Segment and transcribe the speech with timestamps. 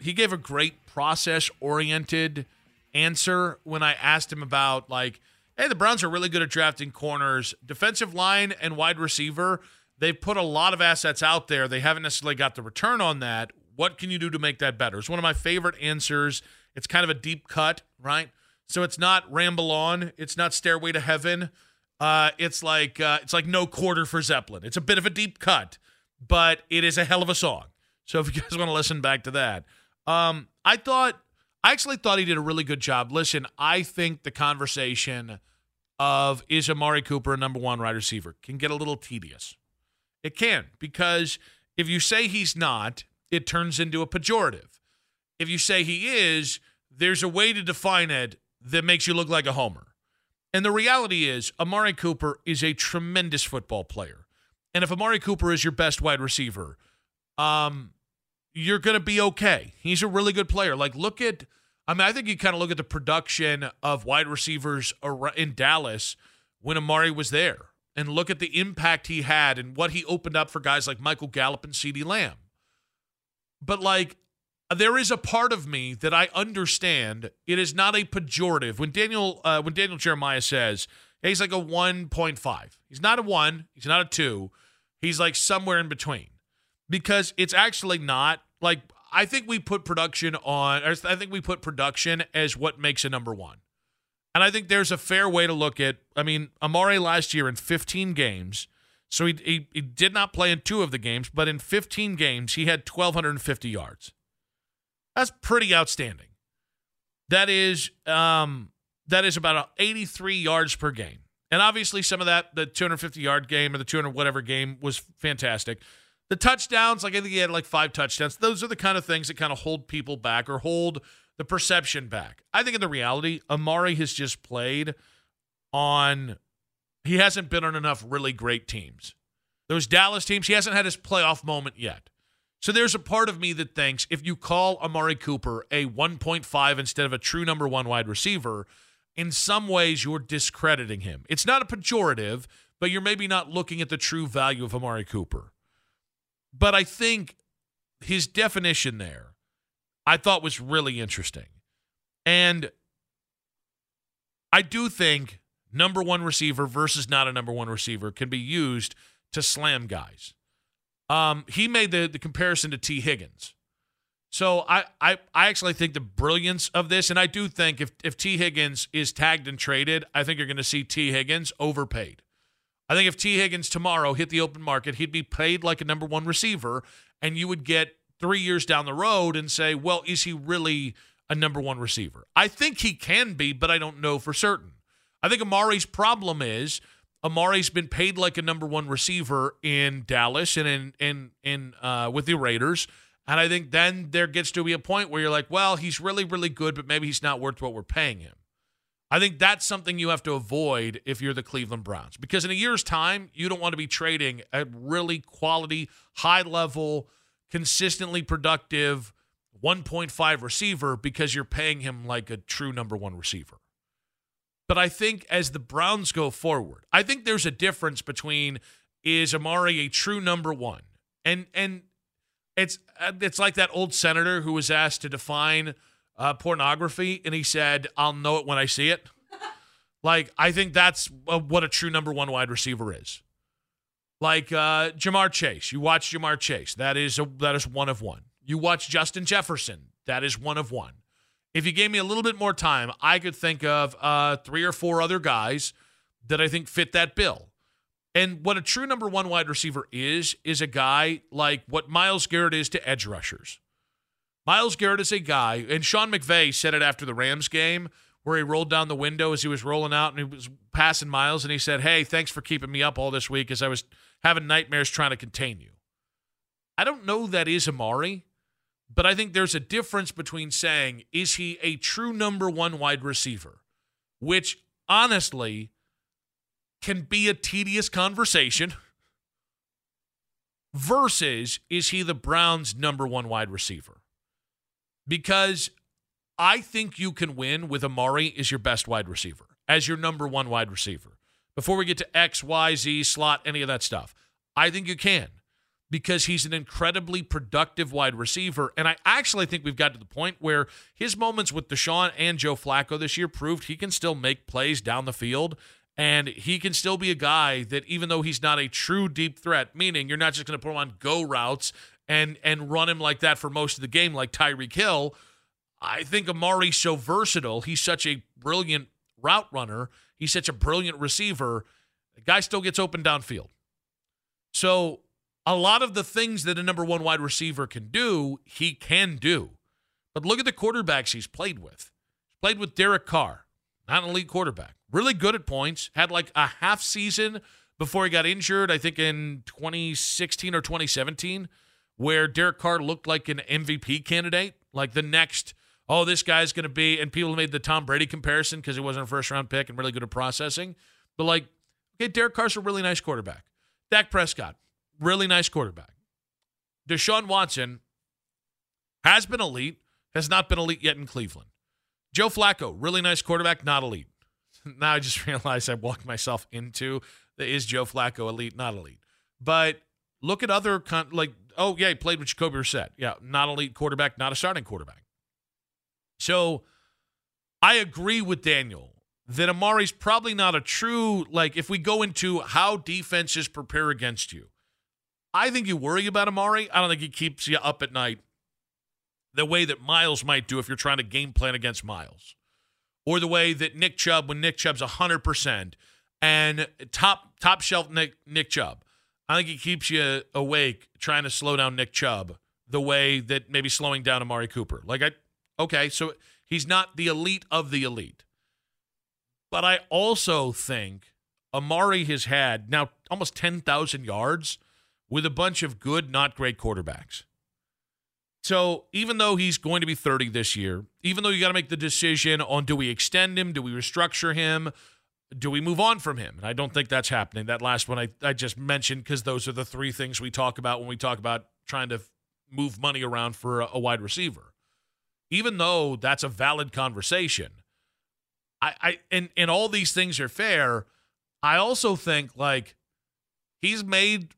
[0.00, 2.46] he gave a great process oriented
[2.94, 5.20] answer when I asked him about like,
[5.56, 9.60] hey, the Browns are really good at drafting corners, defensive line, and wide receiver.
[9.98, 11.68] They've put a lot of assets out there.
[11.68, 13.52] They haven't necessarily got the return on that.
[13.76, 14.98] What can you do to make that better?
[14.98, 16.42] It's one of my favorite answers.
[16.74, 18.30] It's kind of a deep cut, right?
[18.66, 20.12] So it's not ramble on.
[20.16, 21.50] It's not stairway to heaven.
[21.98, 24.64] Uh, it's like uh, it's like no quarter for Zeppelin.
[24.64, 25.76] It's a bit of a deep cut,
[26.26, 27.64] but it is a hell of a song.
[28.06, 29.64] So if you guys want to listen back to that,
[30.06, 31.20] um, I thought
[31.62, 33.12] I actually thought he did a really good job.
[33.12, 35.40] Listen, I think the conversation
[35.98, 39.56] of is Amari Cooper a number one wide receiver can get a little tedious.
[40.22, 41.38] It can because
[41.76, 44.80] if you say he's not, it turns into a pejorative.
[45.38, 46.60] If you say he is,
[46.94, 49.88] there's a way to define it that makes you look like a homer.
[50.52, 54.26] And the reality is, Amari Cooper is a tremendous football player.
[54.74, 56.76] And if Amari Cooper is your best wide receiver,
[57.38, 57.92] um,
[58.54, 59.74] you're going to be okay.
[59.78, 60.76] He's a really good player.
[60.76, 61.44] Like, look at,
[61.86, 64.92] I mean, I think you kind of look at the production of wide receivers
[65.36, 66.16] in Dallas
[66.60, 67.58] when Amari was there
[67.96, 71.00] and look at the impact he had and what he opened up for guys like
[71.00, 72.34] Michael Gallup and CeeDee Lamb.
[73.62, 74.16] But, like,
[74.74, 77.30] there is a part of me that I understand.
[77.46, 78.78] It is not a pejorative.
[78.78, 80.86] When Daniel uh, when Daniel Jeremiah says
[81.22, 82.78] hey, he's like a 1.5.
[82.88, 84.50] He's not a 1, he's not a 2.
[85.00, 86.28] He's like somewhere in between.
[86.88, 88.80] Because it's actually not like
[89.12, 93.08] I think we put production on I think we put production as what makes a
[93.08, 93.58] number 1.
[94.32, 97.48] And I think there's a fair way to look at I mean, Amari last year
[97.48, 98.68] in 15 games
[99.10, 102.14] so he, he, he did not play in two of the games, but in 15
[102.14, 104.12] games, he had 1,250 yards.
[105.16, 106.28] That's pretty outstanding.
[107.28, 108.70] That is um,
[109.08, 111.18] that is about 83 yards per game.
[111.50, 114.98] And obviously some of that the 250 yard game or the 200 whatever game was
[115.18, 115.80] fantastic.
[116.30, 118.36] The touchdowns, like I think he had like five touchdowns.
[118.36, 121.00] Those are the kind of things that kind of hold people back or hold
[121.38, 122.42] the perception back.
[122.54, 124.94] I think in the reality, Amari has just played
[125.72, 126.36] on
[127.04, 129.14] he hasn't been on enough really great teams.
[129.68, 132.10] Those Dallas teams, he hasn't had his playoff moment yet.
[132.60, 136.78] So there's a part of me that thinks if you call Amari Cooper a 1.5
[136.78, 138.66] instead of a true number one wide receiver,
[139.16, 141.24] in some ways you're discrediting him.
[141.28, 142.44] It's not a pejorative,
[142.78, 145.52] but you're maybe not looking at the true value of Amari Cooper.
[146.52, 147.36] But I think
[148.00, 149.34] his definition there,
[150.06, 151.46] I thought was really interesting.
[152.26, 152.70] And
[154.52, 155.40] I do think
[155.72, 158.94] number one receiver versus not a number one receiver can be used
[159.32, 160.34] to slam guys.
[161.08, 163.54] Um, he made the, the comparison to Tee Higgins.
[164.32, 167.90] So I, I I actually think the brilliance of this, and I do think if
[168.04, 171.52] if Tee Higgins is tagged and traded, I think you're going to see Tee Higgins
[171.58, 172.22] overpaid.
[172.90, 175.84] I think if Tee Higgins tomorrow hit the open market, he'd be paid like a
[175.84, 176.82] number one receiver,
[177.22, 180.96] and you would get three years down the road and say, well, is he really
[181.30, 182.26] a number one receiver?
[182.34, 184.72] I think he can be, but I don't know for certain.
[185.22, 186.80] I think Amari's problem is
[187.22, 192.10] Amari's been paid like a number one receiver in Dallas and in in in uh,
[192.12, 192.88] with the Raiders.
[193.28, 196.00] And I think then there gets to be a point where you're like, well, he's
[196.00, 198.34] really, really good, but maybe he's not worth what we're paying him.
[199.10, 202.16] I think that's something you have to avoid if you're the Cleveland Browns.
[202.16, 205.88] Because in a year's time, you don't want to be trading a really quality,
[206.18, 207.08] high level,
[207.50, 209.12] consistently productive
[209.62, 213.58] 1.5 receiver because you're paying him like a true number one receiver.
[214.68, 218.60] But I think as the Browns go forward, I think there's a difference between
[219.02, 220.82] is Amari a true number one,
[221.24, 221.82] and and
[222.56, 222.78] it's
[223.20, 225.74] it's like that old senator who was asked to define
[226.20, 229.08] uh, pornography, and he said, "I'll know it when I see it."
[230.04, 233.22] like I think that's what a true number one wide receiver is.
[234.20, 236.74] Like uh, Ja'Marr Chase, you watch Ja'Marr Chase.
[236.74, 238.20] That is a, that is one of one.
[238.44, 239.86] You watch Justin Jefferson.
[240.06, 240.92] That is one of one.
[241.54, 244.62] If you gave me a little bit more time, I could think of uh, three
[244.62, 245.72] or four other guys
[246.28, 247.48] that I think fit that bill.
[248.14, 252.26] And what a true number one wide receiver is, is a guy like what Myles
[252.26, 253.60] Garrett is to edge rushers.
[254.50, 257.88] Myles Garrett is a guy, and Sean McVay said it after the Rams game,
[258.24, 261.08] where he rolled down the window as he was rolling out and he was passing
[261.08, 263.68] Myles, and he said, Hey, thanks for keeping me up all this week as I
[263.68, 263.84] was
[264.24, 265.68] having nightmares trying to contain you.
[266.76, 268.24] I don't know that is Amari.
[268.92, 273.04] But I think there's a difference between saying, is he a true number one wide
[273.04, 273.60] receiver?
[274.18, 274.58] Which
[274.88, 275.70] honestly
[276.82, 278.74] can be a tedious conversation
[280.74, 284.00] versus is he the Browns' number one wide receiver?
[285.10, 285.70] Because
[286.38, 290.28] I think you can win with Amari as your best wide receiver, as your number
[290.28, 291.18] one wide receiver.
[291.56, 294.14] Before we get to X, Y, Z, slot, any of that stuff,
[294.54, 295.26] I think you can
[295.90, 298.72] because he's an incredibly productive wide receiver.
[298.76, 302.38] And I actually think we've got to the point where his moments with Deshaun and
[302.38, 305.56] Joe Flacco this year proved he can still make plays down the field.
[305.96, 309.40] And he can still be a guy that, even though he's not a true deep
[309.40, 311.72] threat, meaning you're not just going to put him on go routes
[312.10, 315.14] and and run him like that for most of the game, like Tyreek Hill.
[315.80, 317.60] I think Amari's so versatile.
[317.60, 318.88] He's such a brilliant
[319.22, 319.90] route runner.
[320.18, 321.64] He's such a brilliant receiver.
[322.16, 323.48] The guy still gets open downfield.
[324.52, 325.02] So
[325.46, 329.16] a lot of the things that a number one wide receiver can do, he can
[329.16, 329.50] do.
[330.12, 331.92] But look at the quarterbacks he's played with.
[331.92, 333.46] He's played with Derek Carr,
[333.88, 334.74] not an elite quarterback.
[334.90, 335.90] Really good at points.
[335.94, 337.40] Had like a half season
[337.78, 341.48] before he got injured, I think in 2016 or 2017,
[342.00, 345.52] where Derek Carr looked like an MVP candidate, like the next,
[345.86, 348.80] oh, this guy's going to be, and people made the Tom Brady comparison because he
[348.80, 350.76] wasn't a first round pick and really good at processing.
[351.18, 351.44] But like,
[352.00, 353.44] okay, Derek Carr's a really nice quarterback.
[353.90, 354.56] Dak Prescott,
[354.98, 355.90] really nice quarterback.
[356.88, 357.80] Deshaun Watson
[359.04, 359.76] has been elite,
[360.14, 361.50] has not been elite yet in Cleveland.
[362.14, 364.06] Joe Flacco, really nice quarterback, not elite.
[364.64, 367.02] Now I just realized I walked myself into
[367.36, 369.00] the is Joe Flacco elite, not elite.
[369.38, 369.82] But
[370.22, 372.88] look at other con- like oh yeah, he played with Jacoby Brissett.
[372.96, 375.04] Yeah, not elite quarterback, not a starting quarterback.
[376.18, 376.62] So
[377.62, 378.94] I agree with Daniel
[379.26, 384.32] that Amari's probably not a true like if we go into how defenses prepare against
[384.32, 384.48] you.
[385.32, 386.70] I think you worry about Amari.
[386.70, 388.18] I don't think he keeps you up at night
[389.32, 392.34] the way that Myles might do if you're trying to game plan against Myles.
[393.06, 395.74] Or the way that Nick Chubb, when Nick Chubb's 100%
[396.20, 398.84] and top top shelf Nick, Nick Chubb,
[399.30, 402.36] I think he keeps you awake trying to slow down Nick Chubb
[402.68, 404.82] the way that maybe slowing down Amari Cooper.
[404.84, 405.12] Like, I,
[405.56, 408.24] okay, so he's not the elite of the elite.
[409.48, 411.12] But I also think
[411.54, 414.58] Amari has had now almost 10,000 yards
[415.08, 417.22] with a bunch of good, not great quarterbacks.
[418.42, 421.54] So even though he's going to be 30 this year, even though you got to
[421.54, 424.72] make the decision on do we extend him, do we restructure him,
[425.38, 426.34] do we move on from him?
[426.38, 427.46] And I don't think that's happening.
[427.46, 430.58] That last one I, I just mentioned because those are the three things we talk
[430.58, 432.00] about when we talk about trying to
[432.50, 434.52] move money around for a, a wide receiver.
[435.30, 437.52] Even though that's a valid conversation,
[438.60, 440.86] I, I and, and all these things are fair,
[441.42, 442.74] I also think like
[443.62, 444.34] he's made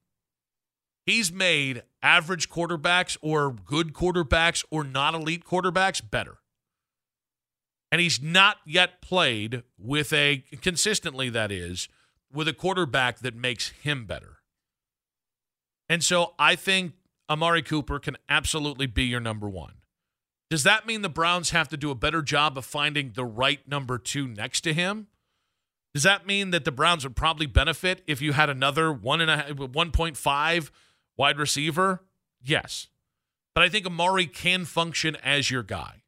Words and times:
he's 1.07 1.33
made 1.33 1.83
average 2.03 2.51
quarterbacks 2.51 3.17
or 3.23 3.53
good 3.53 3.95
quarterbacks 3.95 4.65
or 4.71 4.85
not 4.85 5.15
elite 5.15 5.45
quarterbacks 5.45 6.03
better. 6.09 6.39
And 7.93 8.01
he's 8.01 8.21
not 8.21 8.57
yet 8.67 9.01
played 9.03 9.63
with 9.79 10.13
a 10.13 10.43
consistently 10.61 11.29
that 11.29 11.53
is 11.53 11.89
with 12.33 12.49
a 12.49 12.53
quarterback 12.53 13.21
that 13.21 13.37
makes 13.37 13.69
him 13.69 14.07
better. 14.07 14.39
And 15.89 16.03
so 16.03 16.33
I 16.39 16.57
think 16.57 16.95
Amari 17.29 17.63
Cooper 17.63 18.01
can 18.01 18.17
absolutely 18.29 18.87
be 18.87 19.05
your 19.05 19.21
number 19.21 19.49
1. 19.49 19.75
Does 20.51 20.65
that 20.65 20.87
mean 20.87 21.03
the 21.03 21.09
Browns 21.09 21.51
have 21.51 21.69
to 21.69 21.77
do 21.77 21.91
a 21.91 21.95
better 21.95 22.23
job 22.23 22.59
of 22.59 22.65
finding 22.65 23.13
the 23.15 23.25
right 23.25 23.67
number 23.69 23.99
2 23.99 24.27
next 24.27 24.63
to 24.63 24.73
him? 24.73 25.09
Does 25.95 26.03
that 26.03 26.27
mean 26.27 26.51
that 26.51 26.65
the 26.65 26.73
Browns 26.73 27.05
would 27.05 27.15
probably 27.15 27.47
benefit 27.47 28.03
if 28.07 28.23
you 28.23 28.33
had 28.33 28.49
another 28.49 28.91
one 28.93 29.21
and 29.21 29.31
a 29.31 29.55
1.5 29.55 30.71
Wide 31.17 31.39
receiver, 31.39 32.03
yes. 32.43 32.89
But 33.55 33.65
I 33.65 33.69
think 33.69 33.87
Amari 33.87 34.27
can 34.27 34.65
function 34.65 35.17
as 35.23 35.51
your 35.51 35.63
guy. 35.63 36.02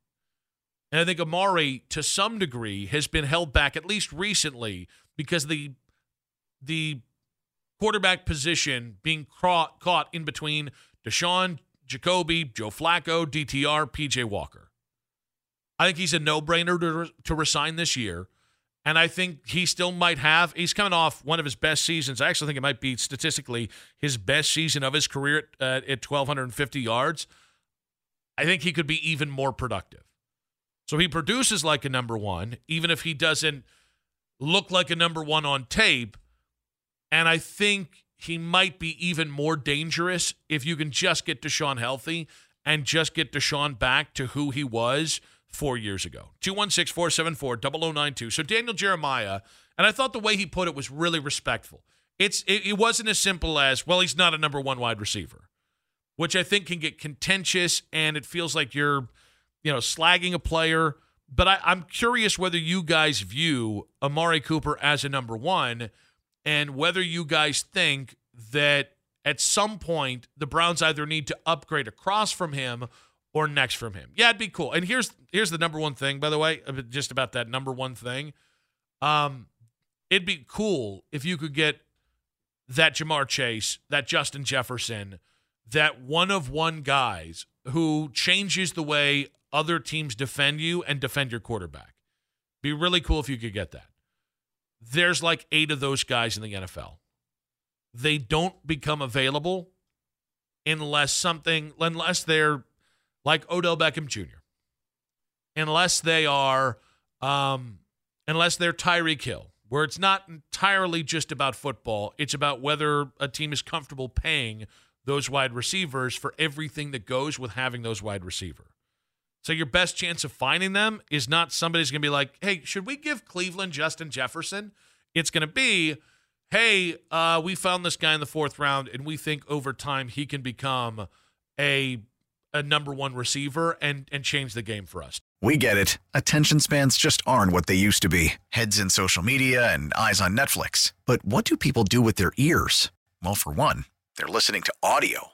And 0.94 1.00
I 1.00 1.04
think 1.04 1.18
Amari, 1.18 1.82
to 1.88 2.04
some 2.04 2.38
degree, 2.38 2.86
has 2.86 3.08
been 3.08 3.24
held 3.24 3.52
back, 3.52 3.76
at 3.76 3.84
least 3.84 4.12
recently, 4.12 4.86
because 5.16 5.48
the 5.48 5.72
the 6.62 7.00
quarterback 7.80 8.24
position 8.24 8.98
being 9.02 9.26
caught, 9.40 9.80
caught 9.80 10.06
in 10.12 10.22
between 10.22 10.70
Deshaun, 11.04 11.58
Jacoby, 11.84 12.44
Joe 12.44 12.70
Flacco, 12.70 13.26
DTR, 13.26 13.90
PJ 13.90 14.24
Walker. 14.26 14.70
I 15.80 15.86
think 15.86 15.98
he's 15.98 16.14
a 16.14 16.20
no 16.20 16.40
brainer 16.40 16.78
to, 16.78 17.12
to 17.24 17.34
resign 17.34 17.74
this 17.74 17.96
year. 17.96 18.28
And 18.84 18.96
I 18.96 19.08
think 19.08 19.48
he 19.48 19.66
still 19.66 19.90
might 19.90 20.18
have. 20.18 20.52
He's 20.52 20.72
coming 20.72 20.92
off 20.92 21.24
one 21.24 21.40
of 21.40 21.44
his 21.44 21.56
best 21.56 21.84
seasons. 21.84 22.20
I 22.20 22.28
actually 22.28 22.46
think 22.46 22.58
it 22.58 22.62
might 22.62 22.80
be 22.80 22.96
statistically 22.96 23.68
his 23.98 24.16
best 24.16 24.52
season 24.52 24.84
of 24.84 24.92
his 24.92 25.08
career 25.08 25.48
at, 25.58 25.82
uh, 25.84 25.90
at 25.90 26.08
1,250 26.08 26.80
yards. 26.80 27.26
I 28.38 28.44
think 28.44 28.62
he 28.62 28.72
could 28.72 28.86
be 28.86 29.10
even 29.10 29.28
more 29.28 29.52
productive. 29.52 30.04
So 30.86 30.98
he 30.98 31.08
produces 31.08 31.64
like 31.64 31.84
a 31.84 31.88
number 31.88 32.16
one, 32.16 32.56
even 32.68 32.90
if 32.90 33.02
he 33.02 33.14
doesn't 33.14 33.64
look 34.38 34.70
like 34.70 34.90
a 34.90 34.96
number 34.96 35.22
one 35.22 35.46
on 35.46 35.64
tape. 35.64 36.16
And 37.10 37.28
I 37.28 37.38
think 37.38 38.04
he 38.16 38.38
might 38.38 38.78
be 38.78 38.96
even 39.06 39.30
more 39.30 39.56
dangerous 39.56 40.34
if 40.48 40.64
you 40.64 40.76
can 40.76 40.90
just 40.90 41.24
get 41.24 41.42
Deshaun 41.42 41.78
healthy 41.78 42.28
and 42.64 42.84
just 42.84 43.14
get 43.14 43.32
Deshaun 43.32 43.78
back 43.78 44.14
to 44.14 44.28
who 44.28 44.50
he 44.50 44.64
was 44.64 45.20
four 45.46 45.76
years 45.76 46.04
ago. 46.04 46.30
216 46.40 46.92
474 46.92 47.58
0092. 47.92 48.30
So 48.30 48.42
Daniel 48.42 48.74
Jeremiah, 48.74 49.40
and 49.78 49.86
I 49.86 49.92
thought 49.92 50.12
the 50.12 50.18
way 50.18 50.36
he 50.36 50.46
put 50.46 50.68
it 50.68 50.74
was 50.74 50.90
really 50.90 51.20
respectful. 51.20 51.84
It's 52.18 52.42
it, 52.42 52.66
it 52.66 52.78
wasn't 52.78 53.08
as 53.08 53.18
simple 53.18 53.58
as, 53.58 53.86
well, 53.86 54.00
he's 54.00 54.16
not 54.16 54.34
a 54.34 54.38
number 54.38 54.60
one 54.60 54.78
wide 54.78 55.00
receiver, 55.00 55.48
which 56.16 56.36
I 56.36 56.42
think 56.42 56.66
can 56.66 56.78
get 56.78 56.98
contentious 56.98 57.82
and 57.92 58.16
it 58.16 58.24
feels 58.24 58.54
like 58.54 58.74
you're, 58.74 59.08
you 59.64 59.72
know, 59.72 59.78
slagging 59.78 60.34
a 60.34 60.38
player. 60.38 60.96
But 61.34 61.48
I, 61.48 61.58
I'm 61.64 61.82
curious 61.82 62.38
whether 62.38 62.58
you 62.58 62.84
guys 62.84 63.20
view 63.20 63.88
Amari 64.00 64.40
Cooper 64.40 64.78
as 64.80 65.04
a 65.04 65.08
number 65.08 65.36
one 65.36 65.90
and 66.44 66.76
whether 66.76 67.02
you 67.02 67.24
guys 67.24 67.62
think 67.62 68.14
that 68.52 68.90
at 69.24 69.40
some 69.40 69.78
point 69.78 70.28
the 70.36 70.46
Browns 70.46 70.82
either 70.82 71.06
need 71.06 71.26
to 71.26 71.38
upgrade 71.46 71.88
across 71.88 72.30
from 72.30 72.52
him 72.52 72.86
or 73.32 73.48
next 73.48 73.74
from 73.74 73.94
him. 73.94 74.10
Yeah, 74.14 74.28
it'd 74.28 74.38
be 74.38 74.48
cool. 74.48 74.70
And 74.72 74.84
here's 74.84 75.10
here's 75.32 75.50
the 75.50 75.58
number 75.58 75.80
one 75.80 75.94
thing, 75.94 76.20
by 76.20 76.30
the 76.30 76.38
way, 76.38 76.60
just 76.88 77.10
about 77.10 77.32
that 77.32 77.48
number 77.48 77.72
one 77.72 77.94
thing. 77.96 78.32
Um, 79.02 79.46
it'd 80.10 80.26
be 80.26 80.44
cool 80.46 81.04
if 81.10 81.24
you 81.24 81.36
could 81.36 81.54
get 81.54 81.80
that 82.68 82.94
Ja'Marr 82.94 83.26
Chase, 83.26 83.78
that 83.90 84.06
Justin 84.06 84.44
Jefferson, 84.44 85.18
that 85.68 86.00
one 86.00 86.30
of 86.30 86.48
one 86.48 86.82
guys 86.82 87.46
who 87.70 88.10
changes 88.12 88.72
the 88.72 88.82
way 88.82 89.28
other 89.54 89.78
teams 89.78 90.14
defend 90.14 90.60
you 90.60 90.82
and 90.82 91.00
defend 91.00 91.30
your 91.30 91.40
quarterback. 91.40 91.94
Be 92.62 92.72
really 92.72 93.00
cool 93.00 93.20
if 93.20 93.28
you 93.28 93.38
could 93.38 93.54
get 93.54 93.70
that. 93.70 93.86
There's 94.82 95.22
like 95.22 95.46
eight 95.52 95.70
of 95.70 95.80
those 95.80 96.02
guys 96.04 96.36
in 96.36 96.42
the 96.42 96.52
NFL. 96.52 96.96
They 97.94 98.18
don't 98.18 98.66
become 98.66 99.00
available 99.00 99.70
unless 100.66 101.12
something, 101.12 101.72
unless 101.80 102.24
they're 102.24 102.64
like 103.24 103.50
Odell 103.50 103.76
Beckham 103.76 104.08
Jr. 104.08 104.42
Unless 105.56 106.00
they 106.00 106.26
are, 106.26 106.78
um, 107.22 107.78
unless 108.26 108.56
they're 108.56 108.72
Tyreek 108.72 109.22
Hill, 109.22 109.52
where 109.68 109.84
it's 109.84 109.98
not 109.98 110.24
entirely 110.28 111.04
just 111.04 111.30
about 111.30 111.54
football. 111.54 112.12
It's 112.18 112.34
about 112.34 112.60
whether 112.60 113.12
a 113.20 113.28
team 113.28 113.52
is 113.52 113.62
comfortable 113.62 114.08
paying 114.08 114.66
those 115.04 115.30
wide 115.30 115.52
receivers 115.52 116.16
for 116.16 116.34
everything 116.38 116.90
that 116.90 117.06
goes 117.06 117.38
with 117.38 117.52
having 117.52 117.82
those 117.82 118.02
wide 118.02 118.24
receiver. 118.24 118.73
So 119.44 119.52
your 119.52 119.66
best 119.66 119.94
chance 119.94 120.24
of 120.24 120.32
finding 120.32 120.72
them 120.72 121.02
is 121.10 121.28
not 121.28 121.52
somebody's 121.52 121.90
going 121.90 122.00
to 122.00 122.06
be 122.06 122.10
like, 122.10 122.32
"Hey, 122.40 122.62
should 122.64 122.86
we 122.86 122.96
give 122.96 123.26
Cleveland 123.26 123.72
Justin 123.74 124.10
Jefferson?" 124.10 124.72
It's 125.14 125.30
going 125.30 125.42
to 125.42 125.46
be, 125.46 125.96
"Hey, 126.50 126.96
uh, 127.10 127.42
we 127.44 127.54
found 127.54 127.84
this 127.84 127.98
guy 127.98 128.14
in 128.14 128.20
the 128.20 128.26
fourth 128.26 128.58
round, 128.58 128.88
and 128.88 129.04
we 129.04 129.18
think 129.18 129.42
over 129.46 129.74
time 129.74 130.08
he 130.08 130.24
can 130.24 130.40
become 130.40 131.08
a 131.60 132.00
a 132.54 132.62
number 132.62 132.94
one 132.94 133.14
receiver 133.14 133.76
and 133.82 134.08
and 134.10 134.24
change 134.24 134.54
the 134.54 134.62
game 134.62 134.86
for 134.86 135.02
us." 135.02 135.20
We 135.42 135.58
get 135.58 135.76
it. 135.76 135.98
Attention 136.14 136.58
spans 136.58 136.96
just 136.96 137.20
aren't 137.26 137.52
what 137.52 137.66
they 137.66 137.74
used 137.74 138.00
to 138.00 138.08
be. 138.08 138.34
Heads 138.48 138.78
in 138.78 138.88
social 138.88 139.22
media 139.22 139.74
and 139.74 139.92
eyes 139.92 140.22
on 140.22 140.34
Netflix. 140.34 140.94
But 141.04 141.22
what 141.22 141.44
do 141.44 141.58
people 141.58 141.84
do 141.84 142.00
with 142.00 142.16
their 142.16 142.32
ears? 142.38 142.90
Well, 143.22 143.34
for 143.34 143.52
one, 143.52 143.84
they're 144.16 144.26
listening 144.26 144.62
to 144.62 144.72
audio. 144.82 145.33